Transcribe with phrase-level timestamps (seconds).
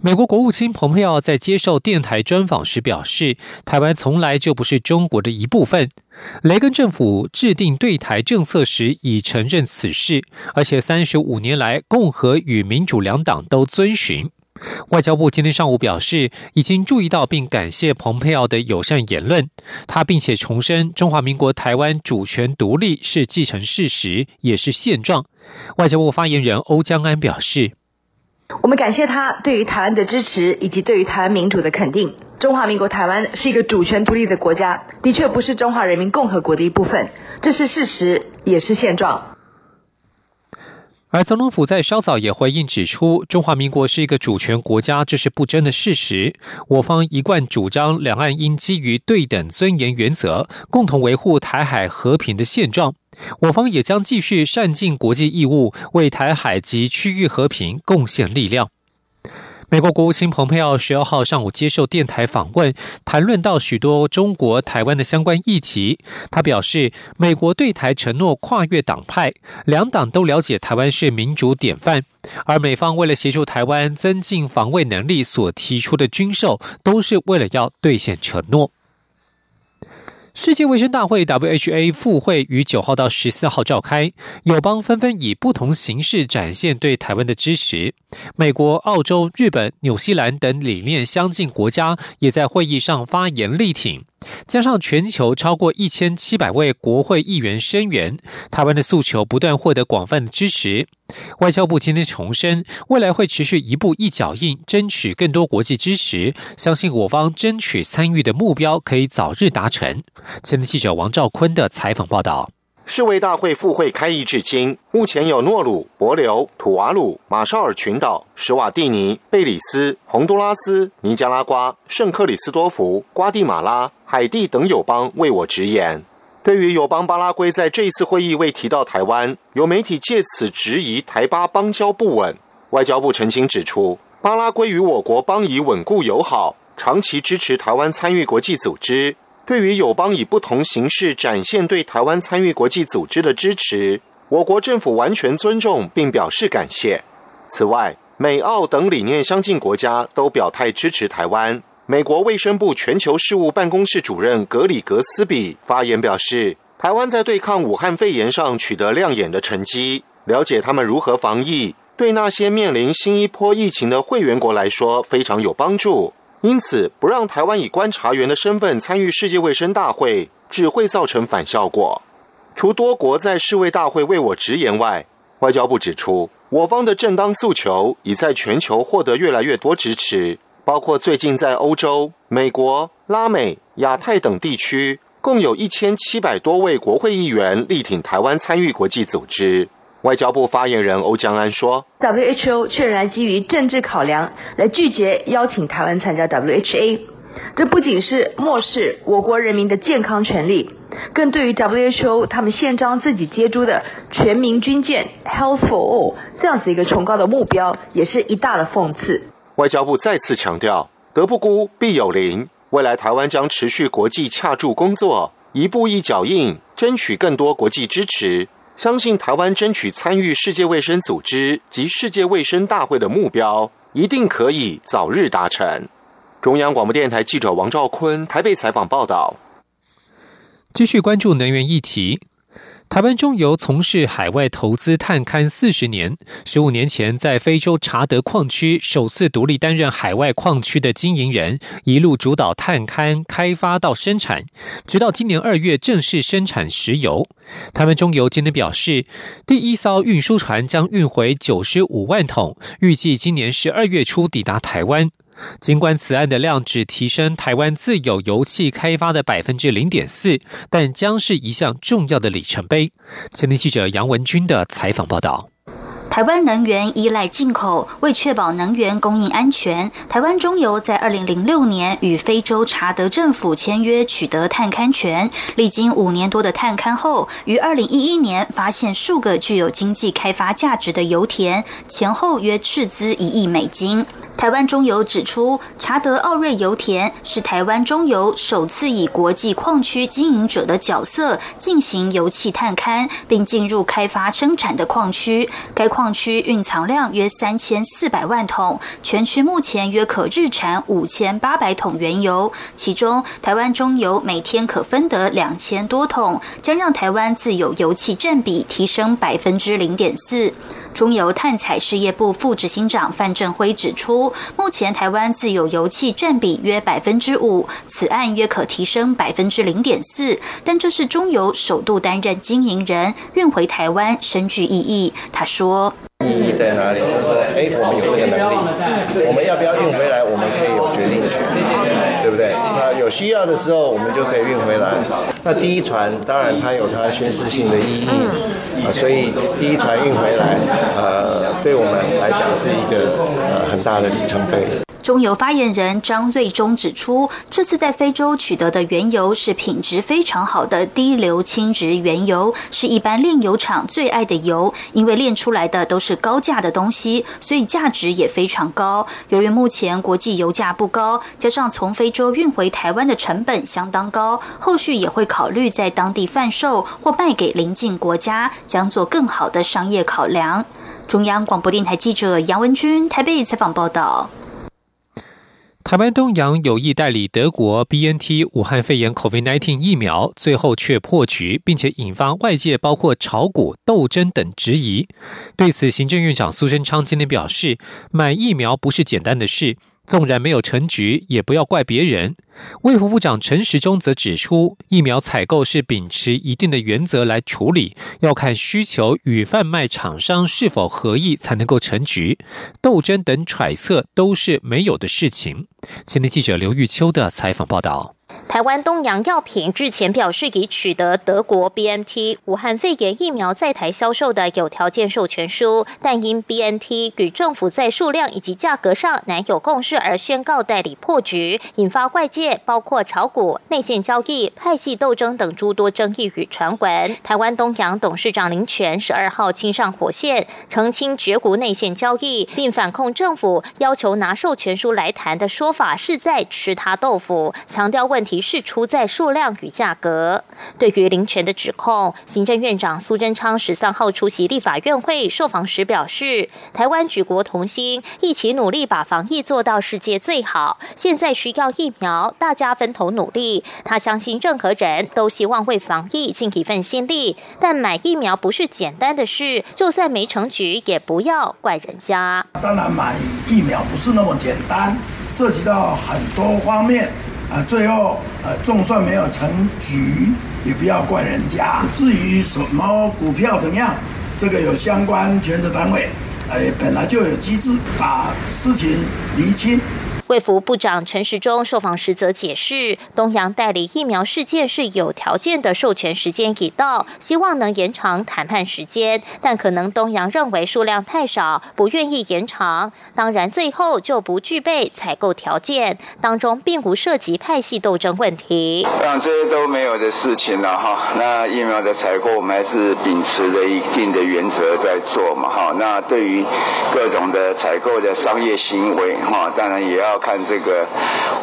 [0.00, 5.88] 美国国务卿蓬佩奥在接受电台专访时表示，台湾从来就不是中国的一部分。
[6.42, 10.22] 雷根政府制定对台政策时已承认此事，
[10.54, 14.30] 而且三十五年来，共和与民主两党都遵循。
[14.90, 19.48] 外交部今天上午表示，已经注意到并感谢蓬佩奥的友善言论。
[19.88, 25.24] 他并且重申，中华民国台湾主权独立是既成事实，也是现状。
[25.78, 27.72] 外交部发言人欧江安表示。
[28.60, 32.14] 我们感谢他对于台湾的支持，以及对于台湾民主的肯定。
[32.38, 37.08] 中华民国台湾是一个主权独立的国家，的确不是中华人民共和国的一部分，
[37.40, 39.31] 这是事实，也是现状。
[41.12, 46.34] 而总统府在稍早也回应指出，中华民国是一个主权国家，这是不争的事实。
[46.68, 52.94] 我方一贯主张，两岸应基于对等尊严原则，共同维护台海和平的现状。
[53.42, 58.70] 我方也将继续善尽国际义务，为台海及区域和平贡献力量。
[59.72, 62.74] 美国国务卿蓬佩奥十二号上午接受电台访问，
[63.06, 65.98] 谈论到许多中国台湾的相关议题。
[66.30, 69.32] 他表示，美国对台承诺跨越党派，
[69.64, 72.02] 两党都了解台湾是民主典范，
[72.44, 78.70] 而美方为了协助台湾增进防卫能力所提出的军售，都是为了要兑现承诺。
[80.34, 84.12] 世界卫生大会 （WHA） 复会于九号到十四号召开，
[84.44, 87.94] 友邦纷纷以不同形式展现对台湾的支持。
[88.34, 94.04] 美国、澳洲、日本、纽西兰等理念相近国家也在会议上发言力挺。
[94.46, 98.16] 加上全球超过一千七百位国会议员声援，
[98.50, 100.86] 台湾的诉求不断获得广泛的支持。
[101.40, 110.02] 外交部今天重申，未来会持续一步一脚印，争取更多国际支持，相信我方争取参与的目标可以早日达成。
[110.42, 112.50] 前的记者王兆坤的采访报道。
[112.94, 126.04] 世卫大会复会开议至今，目前有诺鲁、伯琉、土瓦鲁、马绍尔群岛、史瓦蒂尼、贝里斯、洪都拉斯、尼加拉瓜、圣克里斯多福、瓜地马拉、海地等友邦为我直言。
[126.44, 132.36] 对于友邦巴拉圭在这一次会议未提到台湾，有媒体借此质疑台巴邦交不稳。
[132.72, 139.16] 外交部澄清指出，巴拉圭与我国邦谊稳固友好，长期支持台湾参与国际组织。
[139.44, 147.02] 对于友邦以不同形式展现对台湾参与国际组织的支持，我国政府完全尊重并表示感谢。
[147.48, 151.60] 此外，美澳等理念相近国家都表态支持台湾。
[151.86, 166.12] 美国卫生部全球事务办公室主任格里格斯比发言表示，台湾在对抗武汉肺炎上取得亮眼的成绩，了解他们如何防疫，对那些面临新一波疫情的会员国来说非常有帮助。
[166.42, 172.02] 因此，不让台湾以观察员的身份参与世界卫生大会，只会造成反效果。
[172.54, 175.06] 除多国在世卫大会为我直言外，
[175.38, 189.68] 外交部指出，我方的正当诉求已在全球获得越来越多支持，包括最近在欧洲、美国、拉美、亚太等地区，共有一千七百多位国会议员力挺台湾参与国际组织。
[190.02, 196.98] 外交部发言人欧江安说：“WHO 确然基于政治考量来拒绝邀请台湾参加 WHA，
[197.56, 200.70] 这不仅是漠视我国人民的健康权利，
[201.14, 209.22] 更对于 WHO 他们宪章自己接诸的全民军舰 Health for All 这样子一个崇高的目标，也是一大的讽刺。”
[209.56, 212.48] 外交部再次强调：“德不孤，必有邻。
[212.70, 225.86] 未来台湾将持续国际洽助工作，一步一脚印，争取更多国际支持。”相信台湾争取参与世界卫生组织及世界卫生大会的目标，一定可以早日达成。
[226.40, 229.36] 中央广播电台记者王兆坤台北采访报道。
[230.74, 232.18] 继续关注能源议题。
[232.92, 244.44] 台湾中油从事海外投资探勘四十年，十五年前在非洲查德矿区首次独立担任海外矿区的经营人，一路主导探勘开发到生产，
[244.86, 247.26] 直到今年二月正式生产石油。
[247.72, 249.06] 台湾中油今天表示，
[249.46, 255.10] 第一艘运输船将运回九十五万桶，预计今年十二月初抵达台湾。
[255.60, 260.40] 尽管此案的量只提升台湾自有油气开发的百分之零点四，
[260.70, 262.92] 但将是一项重要的里程碑。
[263.32, 265.48] 前天记者杨文军的采访报道。
[266.10, 275.30] 台湾能源依赖进口，为确保能源供应安全，台湾中油在二零零六年与非洲查德政府签约，取得探勘权。
[275.56, 284.04] 历经五年多的探勘后，于二零一一年发现数个具有经济开发价值的油田，前后约斥资一亿美金。
[284.36, 295.48] 台湾中油指出，查德奥瑞油田是台湾中油首次以国际矿区经营者的角色进行油气探勘，并进入开发生产的矿区。
[295.74, 310.52] 该矿区蕴藏量约三千四百万桶，全区目前约可日产五千八百桶原油，其中台湾中油每天可分得两千多桶，将让台湾自有油气占比提升百分之零点四。
[310.92, 325.12] 中油碳采事业部副执行长范振辉指出，目前台湾自有油气占比约百分之五，此案约可提升百分之零点四，但这是中油首度担任经营人，运回台湾深具意义。
[325.32, 325.92] 他说
[326.24, 327.00] ：“意义在哪里？
[327.00, 328.54] 就是说，哎，我们有这个能力，
[329.26, 331.40] 我们要不要运回来，我们可以有决定权，
[332.22, 332.52] 对不对？
[332.52, 334.86] 那有需要的时候，我们就可以运回来。
[335.44, 338.08] 那第一船当然它有它宣示性的意义。”
[338.82, 339.30] 啊，所以
[339.60, 340.56] 第一船运回来，
[340.96, 344.64] 呃，对我们来讲是一个呃很大的里程碑。
[345.02, 359.04] 中油发言人张瑞忠指出，这次在非洲取得的原油是品质非常好的低硫轻质原油，是一般炼油厂最爱的油，因为炼出来的都是高价的东西，所以价值也非常高。
[359.28, 370.64] 由于目前国际油价不高，加上从非洲运回台湾的成本相当高，后续也会考虑在当地贩售或卖给邻近国家，将做更好的商业考量。
[371.08, 374.30] 中央广播电台记者杨文君台北采访报道。
[375.92, 385.06] 台湾东洋有意代理德国 B N T 武汉肺炎 COVID-19 疫苗，最后却破局，并且引发外界包括炒股、斗争等质疑。
[385.54, 387.76] 对此，行政院长苏贞昌今天表示，
[388.10, 389.76] 买疫苗不是简单的事。
[390.06, 392.36] 纵然没有成局，也不要怪别人。
[392.82, 402.38] 卫福部长陈时中则指出，疫苗采购是秉持一定的原则来处理，要看需求与贩卖厂商是否合意才能够成局。
[402.80, 405.66] 斗争等揣测都是没有的事情。
[406.06, 408.16] 前天记者刘玉秋的采访报道。
[408.48, 427.16] 台湾东洋药品日前表示，已取得德国 BNT 武汉肺炎疫苗在台销售的有条件授权书，但因 BNT 与政府在数量以及价格上难有共识而宣告代理破局，引发外界包括炒股、内线交易、派系斗争等诸多争议与传闻。
[427.22, 438.21] 台湾东洋董事长林权十二号亲上火线，澄清绝股内线交易，并反控政府要求拿授权书来谈的说法是在吃他豆腐，强调问。
[438.22, 440.44] 问题是出在数量与价格。
[440.78, 450.78] 对于林权的指控，行政院长苏贞昌十三号出席立法院会受访时表示：“台湾举国同心，一起努力把防疫做到世界最好。
[450.94, 453.64] 现在需要疫苗，大家分头努力。
[453.84, 462.46] 他相信任何人都希望为防疫尽一份心力，但买疫苗不是简单的事，就算没成局，也不要怪人家。
[462.62, 463.16] 当然，买
[463.48, 464.96] 疫苗不是那么简单，
[465.32, 467.10] 涉及到很多方面。”
[467.52, 470.32] 啊，最后，呃，总算没有成局，
[470.64, 471.82] 也不要怪人家。
[471.92, 473.94] 至于什么股票怎样，
[474.38, 476.08] 这个有相关权责单位，
[476.50, 478.96] 哎，本来就有机制把事情
[479.36, 479.78] 厘清。
[480.28, 492.92] 卫福部长陈时中受访时则解释，东洋代理疫苗事件是有条件的授权时间已到，希望能延长谈判时间，但可能东洋认为数量太少，不愿意延长。
[493.14, 498.86] 当然，最后就不具备采购条件，当中并无涉及派系斗争问题。
[499.00, 501.14] 当然，这些都没有的事情了哈。
[501.16, 505.74] 那疫苗的采购，我们还是秉持着一定的原则在做嘛哈。
[505.78, 506.44] 那对于
[506.94, 510.11] 各种的采购的商业行为哈，当然也要。
[510.12, 510.86] 要看这个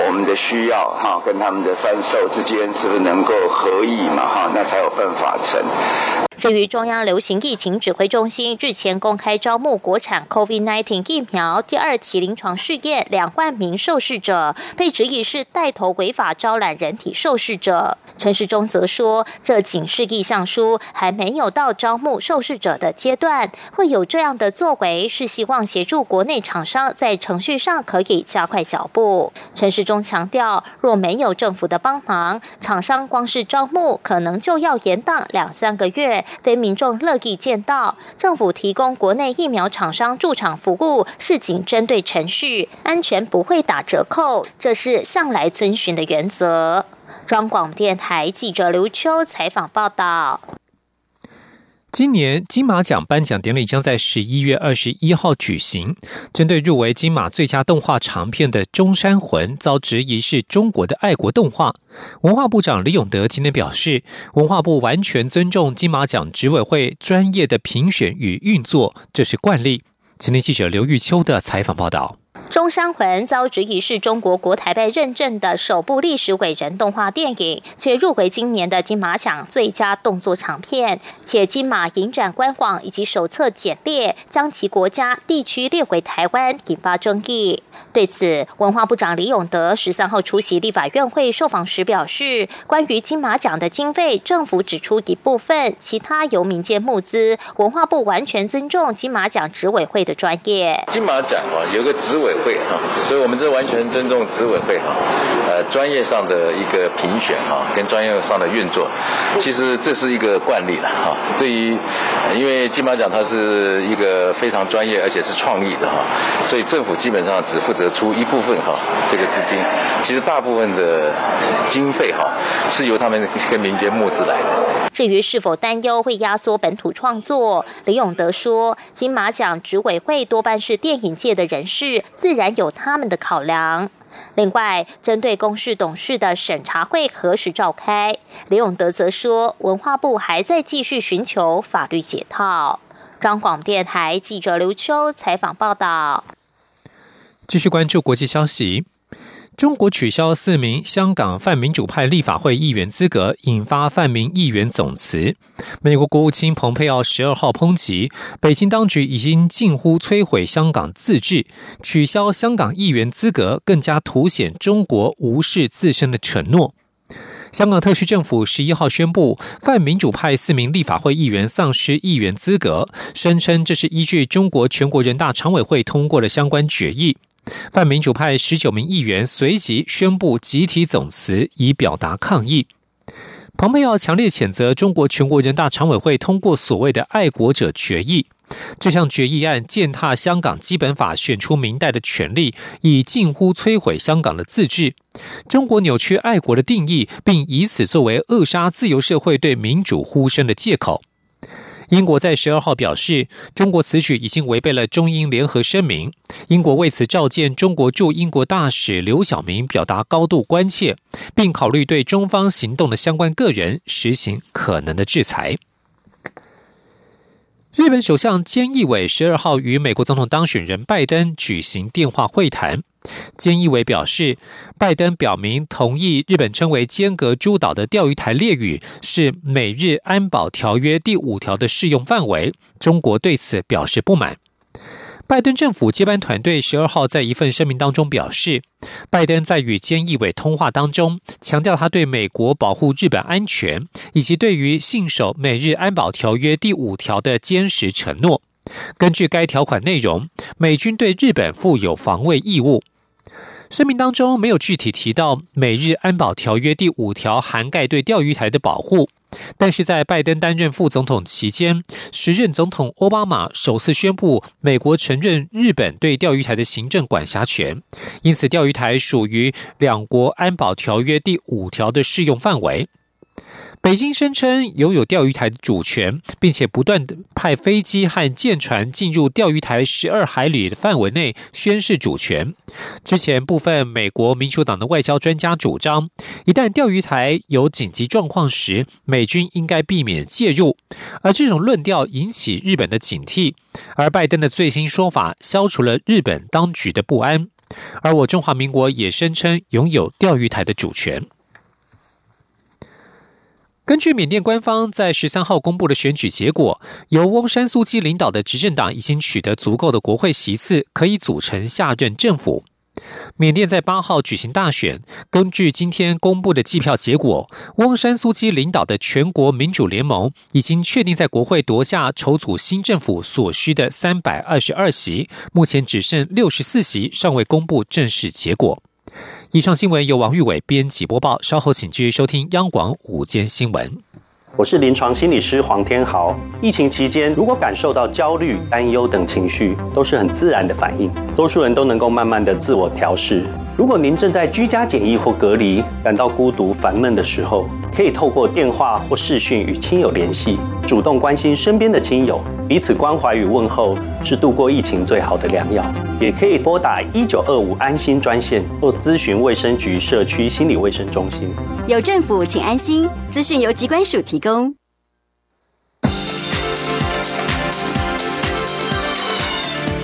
[0.06, 6.29] 我们的需要哈，跟他们的贩售之间是不是能够合意嘛哈，那才有办法成。
[6.39, 17.98] 至于中央流行疫情指挥中心日前公开招募国产 COVID-19 疫苗第二期临床试验两万名受试者，被质疑是带头违法招揽人体受试者。
[18.17, 23.51] 陈时中则说，这仅是意向书，还没有到招募受试者的阶段。
[23.74, 29.34] 会有这样的作为，是希望协助国内厂商在程序上可以加快脚步。
[29.53, 36.24] 陈时中强调，若没有政府的帮忙，厂商光是招募可能就要延宕两三个月。
[36.44, 46.86] 非民众乐意见到政府提供国内疫苗厂商驻场服务，是仅针对程序安全不会打折扣，这是向来遵循的原则。
[47.26, 50.40] 中广电台记者刘秋采访报道。
[51.91, 55.96] 今年金马奖颁奖典礼将在十一月二十一号举行。
[56.31, 61.74] 针对入围金马最佳动画长片的《中山魂》遭质疑是中国的爱国动画，
[62.22, 64.03] 文化部长李永德今天表示，
[64.36, 69.81] 文化部完全尊重金马奖执委会专业的评选与运作，这是惯例。
[70.19, 72.17] 今天记者刘玉秋的采访报道。
[72.50, 87.64] 中山魂遭质疑是中国国台办认证的首部历史伟人动画电影，却入围今年的金马奖最佳动作长片，且金马影展官网以及手册简列将其国家地区列为台湾，引发争议。
[87.94, 100.84] 对此，文化部长李永德十三号出席立法院会受访时表示，关于金马奖的经费，政府指出一部分，其他由民间募资，文化部完全尊重金马奖执委会的专业。
[100.92, 102.36] 金马奖啊，有个执委。
[102.40, 104.96] 会哈，所以我们这完全尊重执委会哈，
[105.46, 108.88] 呃，专业上的一个评选哈，跟专业上的运作，
[109.44, 111.18] 其实这是一个惯例了哈。
[111.38, 111.78] 对于，
[112.34, 116.06] 因为金马奖它是一个非常专业而且是创意的哈，
[116.50, 118.80] 所以政府基本上只负责出一部分哈
[119.12, 119.60] 这个资金，
[120.04, 121.12] 其实大部分的
[121.70, 122.24] 经费哈
[122.72, 124.60] 是由他们跟民间募资来的。
[124.94, 132.04] 至于是否担忧会压缩本土创作，李永德说，金马奖执委会多半是电影界的人士。
[132.16, 133.89] 自然有他们的考量。
[134.36, 142.80] 另外，针对公示董事的审查会何时召开，李永德则说，文化部还在继续寻求法律解套。
[143.20, 146.24] 张广电台记者刘秋采访报道。
[147.48, 148.86] 继续关注国际消息。
[149.60, 155.36] 中国取消四名香港泛民主派立法会议员资格，引发泛民议员总辞。
[155.82, 161.46] 美国国务卿蓬佩奥十二号抨击北京当局已经近乎摧毁香港自治，
[161.84, 166.74] 取消香港议员资格，更加凸显中国无视自身的承诺。
[167.51, 177.18] 香港特区政府十一号宣布，泛民主派四名立法会议员丧失议员资格，声称这是依据中国全国人大常委会通过的相关决议。
[177.72, 182.68] 泛民主派十九名议员随即宣布集体总辞，以表达抗议。
[183.58, 188.25] 蓬佩奥强烈谴责中国全国人大常委会通过所谓的“爱国者决议”，
[188.79, 194.96] 这项决议案践踏香港基本法选出明代的权利，以近乎摧毁香港的自治。
[195.50, 201.01] 中国扭曲爱国的定义，并以此作为扼杀自由社会对民主呼声的借口。
[201.89, 206.12] 英国在十二号表示，中国此举已经违背了中英联合声明。
[206.50, 210.96] 英国为此召见中国驻英国大使刘晓明，表达高度关切，
[211.36, 215.58] 并考虑对中方行动的相关个人实行可能的制裁。
[217.76, 222.82] 日本首相菅义伟十二号与美国总统当选人拜登举行电话会谈。
[223.38, 224.38] 菅义伟表示，
[224.80, 232.54] 拜登表明同意日本称为“尖阁诸岛”的钓鱼台列屿是美日安保条约第五条的适用范围。
[232.80, 234.38] 中国对此表示不满。
[235.30, 238.64] 拜登政府接班团队十二号在一份声明当中表示，
[239.12, 248.42] 拜登在与菅义伟通话当中，强调他对美国保护日本安全以及对于信守美日安保条约第五条的坚实承诺。
[248.98, 252.82] 根据该条款内容，美军对日本负有防卫义务。
[253.70, 259.08] 声明当中没有具体提到美日安保条约第五条涵盖对钓鱼台的保护。
[259.58, 267.82] 但是在拜登担任副总统期间，时任总统奥巴马首次宣布美国承认日本对钓鱼台的行政管辖权，
[268.22, 272.88] 因此钓鱼台属于两国安保条约第五条的适用范围。
[273.82, 282.54] 北京声称拥有钓鱼台的主权，并且不断派飞机和舰船进入钓鱼台十二海里的范围内宣示主权。
[283.04, 286.10] 之前部分美国民主党的外交专家主张，
[286.46, 290.78] 一旦钓鱼台有紧急状况时，美军应该避免介入，
[291.22, 293.54] 而这种论调引起日本的警惕。
[293.96, 297.48] 而拜登的最新说法消除了日本当局的不安。
[298.02, 301.26] 而我中华民国也声称拥有钓鱼台的主权。
[303.89, 312.63] 根据缅甸官方在十三号公布的选举结果，由翁山苏基领导的执政党已经取得足够的国会席次，可以组成下任政府。
[313.36, 328.84] 缅甸在八号举行大选，根据今天公布的计票结果，翁山苏基领导的全国民主联盟已经确定在国会夺下筹组新政府所需的三百二十二席，目前只剩六十四席，尚未公布正式结果。
[329.51, 333.91] 以上新闻由王玉伟编辑播报，稍后请继续收听央广午间新闻。
[334.56, 336.39] 我是临床心理师黄天豪。
[336.62, 343.44] 疫情期间，如果感受到焦虑、担忧等情绪，都是很自然的反应，多数人都能够慢慢的自我调试。
[343.80, 355.82] 如果您正在居家检疫或隔离，感到孤独烦闷的时候，可以透过电话或视讯与亲友联系，主动关心身边的亲友，彼此关怀与问候是度过疫情最好的良药。
[356.20, 361.50] 也可以拨打一九二五安心专线或咨询卫生局社区心理卫生中心。
[361.88, 363.10] 有政府，请安心。
[363.32, 364.79] 资讯由机关署提供。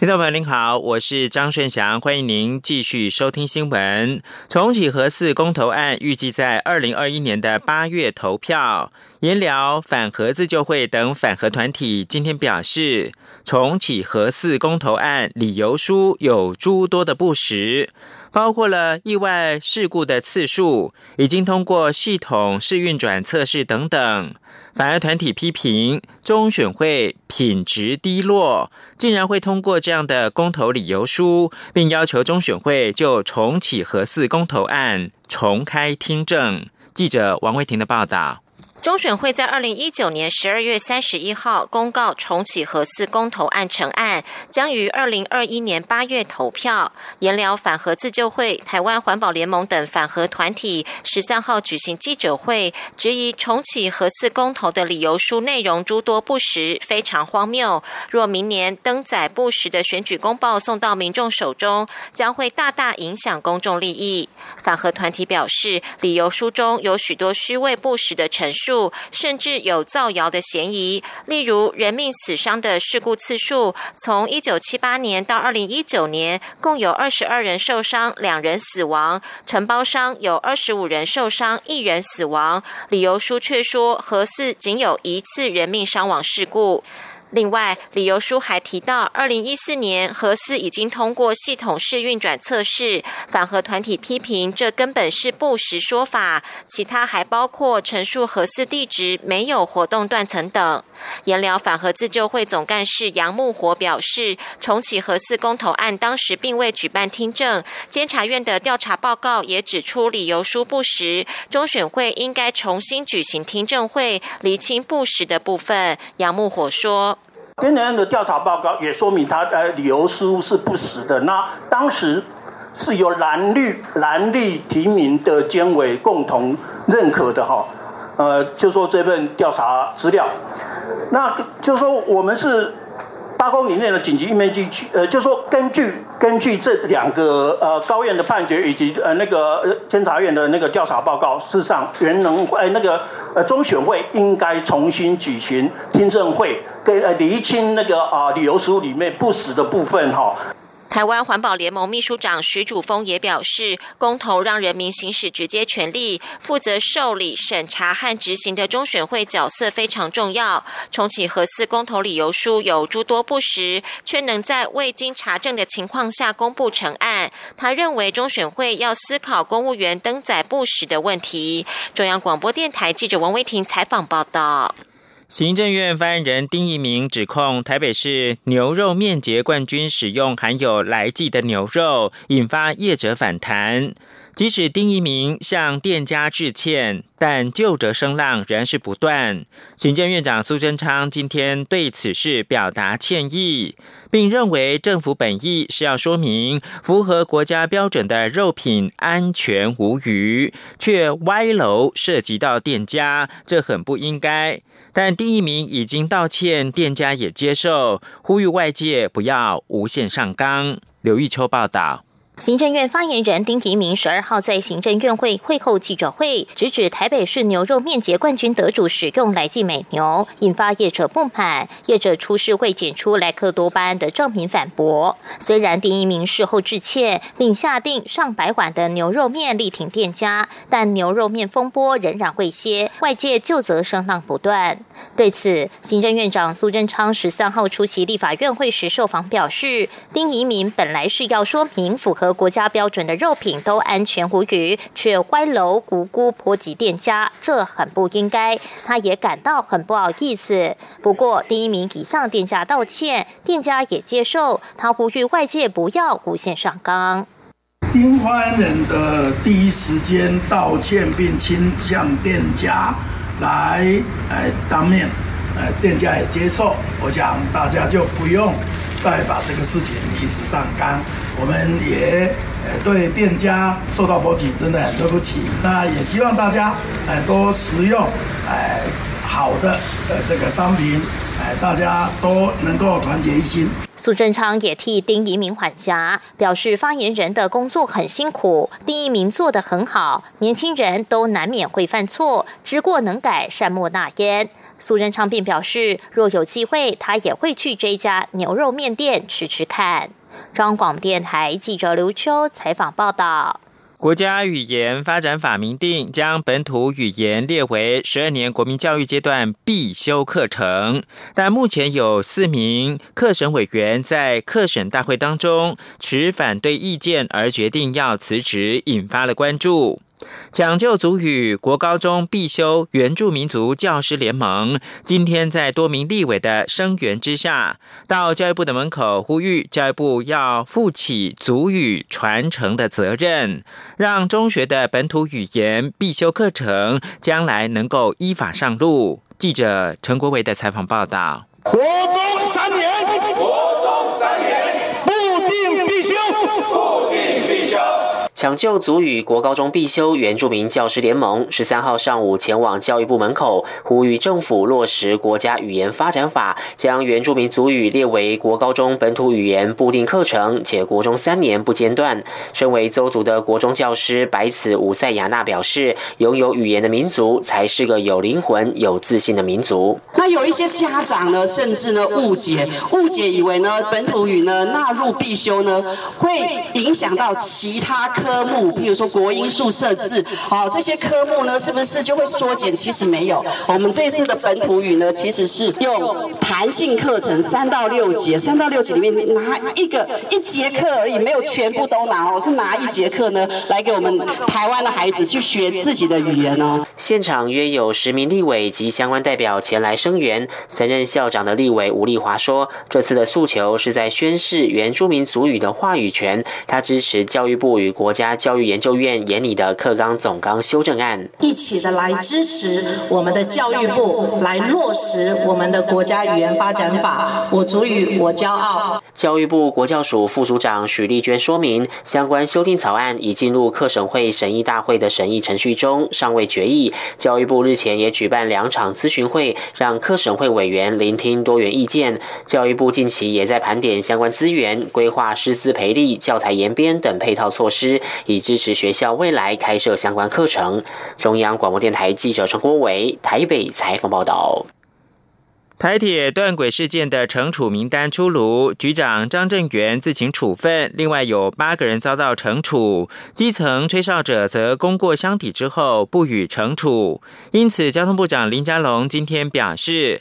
[0.00, 4.22] 听众朋友您好，我是张顺祥，欢迎您继续收听新闻。
[4.48, 8.90] 重启核四公投案预计在二零二一年的八月投票。
[9.20, 13.12] 研聊反核自救会等反核团体今天表示，
[13.44, 17.90] 重启核四公投案理由书有诸多的不实。
[18.32, 24.34] 包括了意外事故的次数，已经通过系统试运转测试等等。
[24.74, 36.66] 反而团体批评中选会品质低落，竟然会通过这样的公投理由书，并要求中选会就重启核四公投案重开听证。
[36.94, 38.42] 记者王慧婷的报道。
[38.82, 46.90] 中选会在二零一九年十二月三十一号公告重启核四公投案成案，将于二零二一年八月投票。
[47.18, 57.82] 研聊反核自救会、台湾环保联盟等反核团体十三号举行记者会，质疑重启核四公投的理由书内容诸多不实，非常荒谬。
[58.08, 64.30] 若明年登载不实的选举公报送到民众手中，将会大大影响公众利益。
[64.56, 68.69] 反核团体表示，理由书中有许多虚伪不实的陈述。
[69.10, 82.62] 甚至有造谣的嫌疑，例如人命死伤的事故次数，从一九七八年到二零一九年，共有二十二人受伤，两人死亡；承包商有二十五人受伤，一人死亡。
[82.88, 86.84] 理由书却说核四仅有一次人命伤亡事故。
[87.30, 96.42] 另外，理由书还提到，二零一四年核四已经通过系统式运转测试，反核团体批评这根本是不实说法。
[96.66, 100.82] 其他还包括陈述核四地址没有活动断层等。
[101.24, 115.96] 研聊反核自救会总干事杨木火表示，重启核四公投案当时并未举办听证，监察院的调查报告也指出理由书不实，中选会应该重新举行听证会，厘清不实的部分。
[116.16, 117.16] 杨木火说。
[117.60, 121.20] 监察院的调查报告也说明他呃理由书是不实的。
[121.20, 122.22] 那当时
[122.74, 127.64] 是由蓝绿蓝绿提名的监委共同认可的哈，
[128.16, 130.26] 呃，就说这份调查资料，
[131.10, 132.74] 那就说我们是。
[133.40, 143.00] 八公里内的紧急应变区，呃，就说根据根据这两个呃高院的判决以及呃那个监察院的那个调查报告，事实上原能呃那个
[143.34, 150.36] 呃中选会应该重新举行听证会，跟呃厘清那个啊理由书里面不实的部分哈。
[150.90, 160.64] 台湾环保联盟秘书长徐主峰也表示，公投让人民行使直接权利，负责受理、审查和执行的中选会角色非常重要。
[160.90, 167.30] 重启核四公投理由书有诸多不实，却能在未经查证的情况下公布成案。
[167.56, 171.64] 他认为中选会要思考公务员登载不实的问题。
[171.94, 174.74] 中央广播电台记者王威婷采访报道。
[175.30, 183.94] 行政院发言人丁一鸣指控台北市牛肉面节冠军使用含有来剂的牛肉，引发业者反弹。
[184.34, 189.44] 即使丁一鸣向店家致歉，但旧折声浪仍是不断。
[189.76, 193.76] 行政院长苏贞昌今天对此事表达歉意，
[194.10, 204.60] 并认为政府本意是要说明符合国家标准的肉品安全无虞，却歪楼涉及到店家，这很不应该。
[204.92, 210.78] 但丁一鸣已经道歉，店家也接受，呼吁外界不要无限上纲。
[211.00, 212.04] 刘玉秋报道。
[212.40, 221.68] 行政院发言人丁仪明十二号在行政院会会后记者会，直指台北市牛肉面节冠军得主使用来记美牛，引发业者不满。
[221.84, 225.18] 业者出示会检出莱克多巴胺的证明反驳。
[225.38, 234.78] 虽然丁仪明事后致歉，并下定上百碗的牛肉面力挺店家，但牛肉面风波仍然未歇，外界就责声浪不断。
[235.14, 242.29] 对此，行政院长苏贞昌十三号出席立法院会时受访表示，丁仪明本来是要说明符合。
[242.32, 248.58] 国家标准的肉品都安全无虞，却歪楼无辜波及店家，这很不应该。
[248.84, 250.76] 他也感到很不好意思。
[251.02, 254.60] 不过，第一名已向店家道歉，店家也接受。
[254.76, 257.26] 他呼吁外界不要无限上纲。
[257.92, 262.94] 丁欢人的第一时间道歉，并亲向店家
[263.40, 263.84] 来
[264.28, 265.08] 呃当面，
[265.56, 268.52] 呃店家也接受，我想大家就不用
[269.02, 271.00] 再把这个事情一直上纲，
[271.40, 272.32] 我们也
[272.64, 275.40] 呃对店家受到波及，真的很对不起。
[275.62, 276.74] 那也希望大家
[277.08, 277.98] 呃多食用
[278.46, 278.80] 呃
[279.24, 279.72] 好的
[280.10, 281.00] 呃这个商品。
[281.56, 283.68] 大家都能够团结一心。
[283.96, 290.24] 苏贞昌也替丁一鸣缓颊，表示发言人的工作很辛苦，丁一鸣做得很好。
[290.38, 294.48] 年轻人都难免会犯错，知过能改，善莫大焉。
[294.78, 300.10] 苏贞昌并表示，若有机会，他也会去这家牛肉面店吃吃看。
[300.54, 303.60] 中广电台记者刘秋采访报道。
[304.00, 311.02] 国家语言发展法明定，将本土语言列为十二年国民教育阶段必修课程，
[311.34, 320.00] 但目前有四名课审委员在课审大会当中持反对意见，而决定要辞职，引发了关注。
[320.52, 333.62] 抢救族语国高中必修原住民族教师联盟今天在多名立委的声援之下，到教育部的门口呼吁教育部要负起族语传承的责任，
[333.96, 339.22] 让中学的本土语言必修课程将来能够依法上路。
[339.38, 341.46] 记者陈国伟的采访报道。
[341.62, 343.69] 国中三年。
[348.40, 362.24] 抢救族语国高中必修原住民教师联盟十三号上午前往教育部门口，呼吁政府落实国家语言发展法，将原住民族语列为国高中本土语言固定课程，且国中三年不间断。
[362.54, 370.00] 身为邹族的国中教师白子武塞亚娜表示，拥有语言的民族才是个有灵魂、有自信的民族。
[370.14, 375.84] 那有一些家长呢，甚至呢误解，误解以为呢本土语呢纳入必修呢，
[376.16, 376.30] 会
[376.72, 378.29] 影响到其他科。
[378.30, 382.72] 科目，譬如说国音数设置，好，这些科目呢，是不是就会缩减？
[382.72, 394.16] 其实没有，我们这次的本土语呢，其实是用弹性课程，三到六节，三到六节里面拿一个一节课而已，没有全部都拿哦，是拿一节课呢，来给我们
[394.46, 396.86] 台湾的孩子去学自己的语言哦。
[396.96, 400.46] 现场约有十名立委及相关代表前来声援。
[400.68, 408.14] 曾任校长的立委吴立华说，这次的诉求是在宣示原住民族语的话语权，他支持教育部与国。
[408.19, 417.48] 家教育研究院研拟的课纲总纲修正案，一起的来支持我们的教育部来落实我们的国家语言发展法。
[417.50, 419.02] 我足语我骄傲。
[419.14, 426.92] 教育部国教署副署长许丽娟说明，相关修订草案已进入课审会审议大会的审议程序中，尚未决议。
[427.18, 432.20] 教育部日前也举办两场咨询会，让课审会委员聆听多元意见。
[432.46, 438.00] 教育部近期也在盘点相关资源，规划师资培力、教材研编等配套措施。
[438.26, 440.82] 以支持学校未来开设相关课程。
[441.16, 444.66] 中央广播电台记者陈国伟台北采访报道。
[445.78, 457.22] 台铁断轨事件的惩处名单出炉，局长张正元自请处分，另外有八个人遭到惩处，基层吹哨者则功过相抵之后不予惩处。
[457.52, 460.20] 因此，交通部长林佳龙今天表示。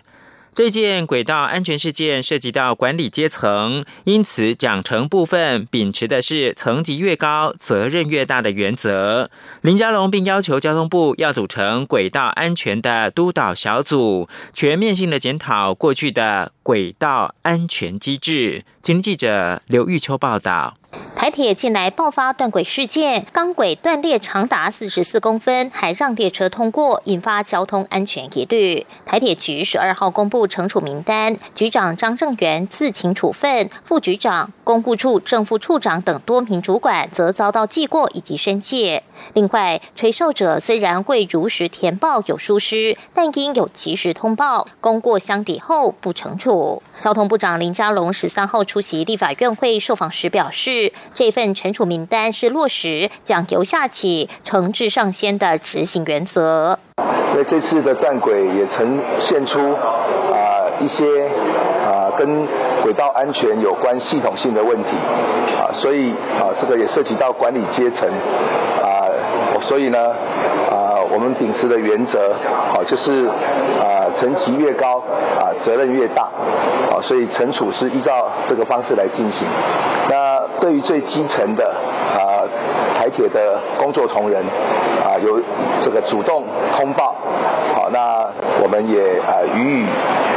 [0.60, 9.32] 这件轨道安全事件涉及到管理阶层，因此奖惩部分秉持的是层级越高责任越大的原则。
[9.62, 18.64] 林佳龙并要求交通部要组成轨道安全的督导小组，全面性的检讨过去的轨道安全机制。
[18.84, 20.76] 请记者刘玉秋报道。
[21.16, 28.86] 台铁近来爆发断轨事件，钢轨断裂长达四十四公分，还让列车通过，引发交通安全疑虑。
[29.06, 39.04] 台铁局十二号公布惩处名单，局长张正元自请处分，副局长、公务处正副处长等多名主管则遭到记过以及申诫。
[39.34, 46.59] 另外，垂受者虽然会如实填报有疏失，但应有及时通报，功过相抵后不惩处。
[47.00, 50.92] 交通部长林佳龙十三号出席立法院会受访时表示。
[51.14, 56.78] 这份惩处名单是落实讲由下起惩治上先的执行原则。
[57.34, 61.28] 那这次的断轨也呈现出啊一些
[61.86, 62.48] 啊跟
[62.84, 64.90] 轨道安全有关系统性的问题
[65.58, 68.10] 啊，所以啊这个也涉及到管理阶层
[68.82, 69.08] 啊，
[69.68, 70.00] 所以呢
[71.12, 72.34] 我们秉持的原则
[72.74, 73.28] 好就是
[73.80, 75.00] 啊层级越高
[75.40, 76.28] 啊责任越大
[76.92, 79.48] 好，所以惩处是依照这个方式来进行。
[80.10, 82.42] 那对于最基层的啊
[82.96, 84.44] 台铁的工作同仁，
[85.24, 85.42] 有
[85.84, 86.46] 这个主动
[86.78, 87.16] 通报。
[87.76, 88.28] 好，那
[88.62, 89.88] 我们也呃予以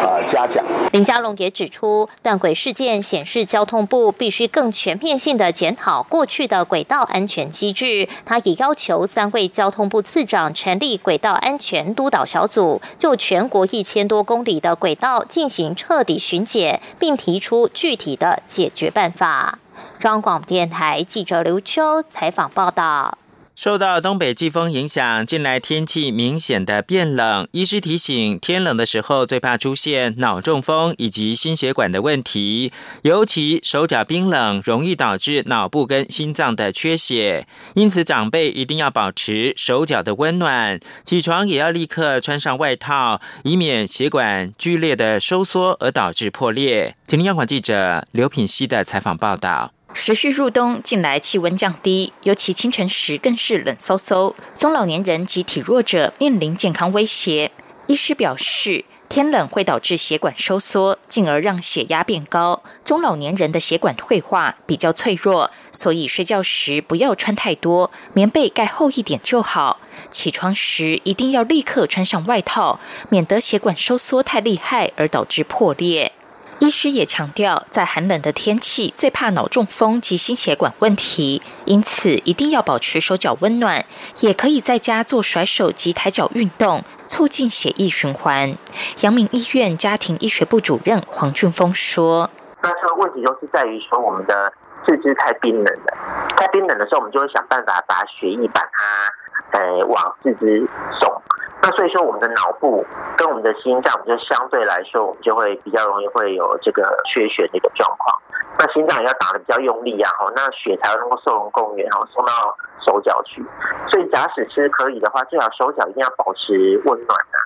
[0.05, 0.65] 啊嘉奖。
[0.93, 8.09] 林佳龙也指出，断轨事件显示交通部必须更全面性的检讨过去的轨道安全机制。
[8.25, 19.59] 他也要求三位交通部次长成立轨道安全督导小组，就全国一千多公里的轨道进行彻底巡检，并提出具体的解决办法。
[19.99, 23.17] 中广电台记者刘秋采访报道。
[23.55, 27.47] 受到东北季风影响，近来天气明显的变冷。
[27.53, 37.47] 医师提醒，天冷的时候最怕出现脑中风以及心血管的问题，尤其手脚冰冷，容易导致脑部跟心脏的缺血。
[37.75, 46.97] 因此，长辈一定要保持手脚的温暖，起床也要立刻穿上外套，以免血管剧烈的收缩而导致破裂。
[47.13, 49.71] 请听央广记者刘品熙的采访报道。
[49.93, 57.53] 持续入冬，近来气温降低，尤其清晨时更是冷飕飕，中老年人及体弱者面临健康威胁。
[57.87, 62.63] 医师表示，天冷会导致血管收缩，进而让血压变高。
[62.83, 69.79] 中老年人的血管退化比较脆弱，所以睡觉时不要穿太多，棉被盖厚一点就好。
[70.11, 76.13] 起床时一定要立刻穿上外套，免得血管收缩太厉害而导致破裂。
[76.63, 83.85] 医师也强调，在寒冷的天气，最怕脑中风及心血管问题，因此一定要保持手脚温暖，
[84.21, 88.57] 也可以在家做甩手及抬脚运动，促进血液循环。
[89.01, 92.31] 阳明医院家庭医学部主任黄俊峰说
[92.63, 94.53] ：“那这个问题就是在于说，我们的
[94.87, 95.97] 四肢太冰冷了，
[96.37, 100.65] 太冰冷的时候，我们就会想办法把血液把它呃往四肢
[101.01, 101.11] 送。”
[101.63, 102.85] 那所以说，我们的脑部
[103.17, 108.21] 跟我们的心脏，就相对来说，我们就会比较容易会有这个缺血的一个状况。
[108.59, 112.33] 那心脏也要打的比较用力啊，吼，那血才能够受容供源，然后送到
[112.85, 113.43] 手脚去。
[113.89, 117.39] 所以假使是可以的话，最好手脚一定要保持温暖啊。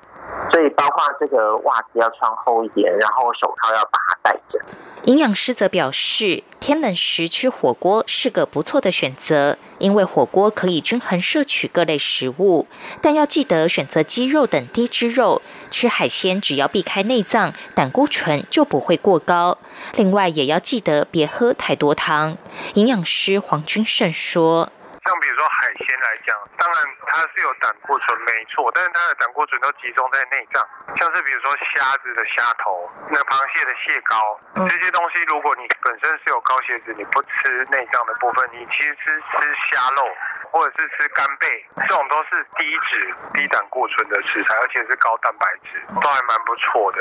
[0.51, 4.59] 所以包括这个袜子要穿厚一点，然后手套要把它戴着。
[5.05, 12.67] 营养师则表示，天冷时吃火锅是个不错的选择，因为火锅可以均衡摄取各类食物，
[13.01, 15.43] 但要记得选择鸡肉等低脂肉。
[15.71, 19.59] 吃海鲜只要避开内脏，胆固醇就不会过高。
[19.95, 22.37] 另外也要记得别喝太多汤。
[22.75, 24.73] 营养师黄君胜说。
[25.05, 30.61] 像比如说海鲜来讲，当然它是有胆固醇没错，但是它的胆固醇都集中在内脏，
[30.97, 40.03] 像是比如说虾子的虾头，那螃蟹的蟹膏这些东西，如果你本身是有高血脂，你不吃内脏的部分，你其实吃吃虾肉
[40.51, 41.47] 或者是吃干贝，
[41.87, 46.99] 这种都是低脂低胆固醇的食材，而且是高蛋白质，都还蛮不错的。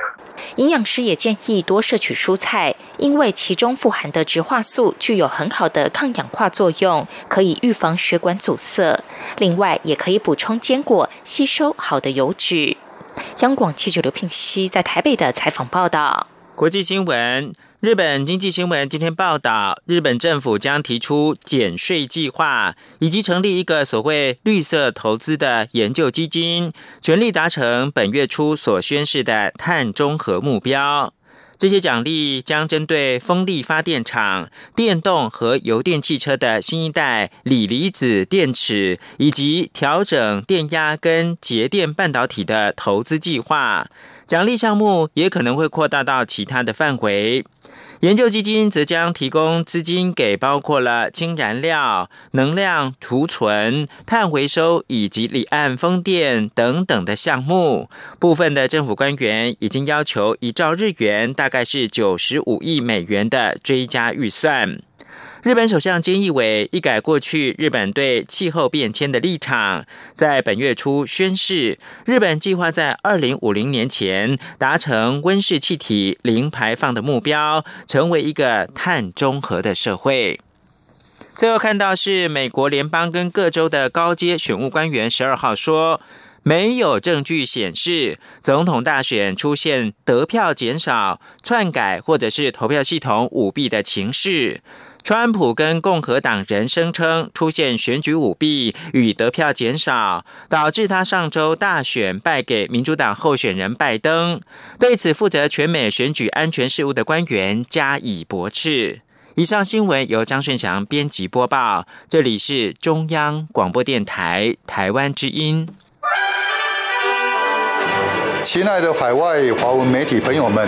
[0.58, 7.96] 营养师也建议多摄取蔬菜，因为其中富含的植化素具有很好的抗氧化作用，可以预防。
[7.98, 9.04] 血管阻塞，
[9.46, 12.76] 另外也可以补充坚果，吸收好的油脂。
[13.42, 16.26] 央广记者刘聘熙在台北的采访报道。
[16.56, 31.14] 国际新闻：日本经济新闻今天报道，日本政府将提出减税计划，以及成立一个所谓绿色投资的研究基金，全力达成本月初所宣示的碳中和目标。
[31.58, 43.88] 这些奖励将针对风力发电厂、电动和油电汽车的新一代锂离子电池，以及调整电压跟节电半导体的投资计划。
[44.28, 47.46] 奖励项目也可能会扩大到其他的范围。
[48.02, 57.90] 研究基金则将提供资金给包括了氢燃料、能量储存、碳回收以及离岸风电等等的项目。
[58.20, 64.82] 部分的政府官员已经要求一兆日元，大概是九十五亿美元的追加预算。
[65.46, 80.42] 日本首相菅义伟一改过去日本对气候变迁的立场，在本月初宣示，日本计划在二零五零年前达成温室气体零排放的目标，成为一个碳中和的社会。
[81.36, 86.02] 最后看到是美国联邦跟各州的高阶选务官员十二号说，
[86.42, 94.62] 没有证据显示总统大选出现得票减少、篡改或者是投票系统舞弊的情势。
[95.06, 104.42] 川普跟共和党人声称出现选举舞弊与得票减少，导致他上周大选败给民主党候选人拜登。
[104.80, 109.02] 对此，负责全美选举安全事务的官员加以驳斥。
[109.36, 115.70] 以上新闻由张顺祥编辑播报，这里是中央广播电台台湾之音。
[118.42, 120.68] 亲爱的海外华文媒体朋友们。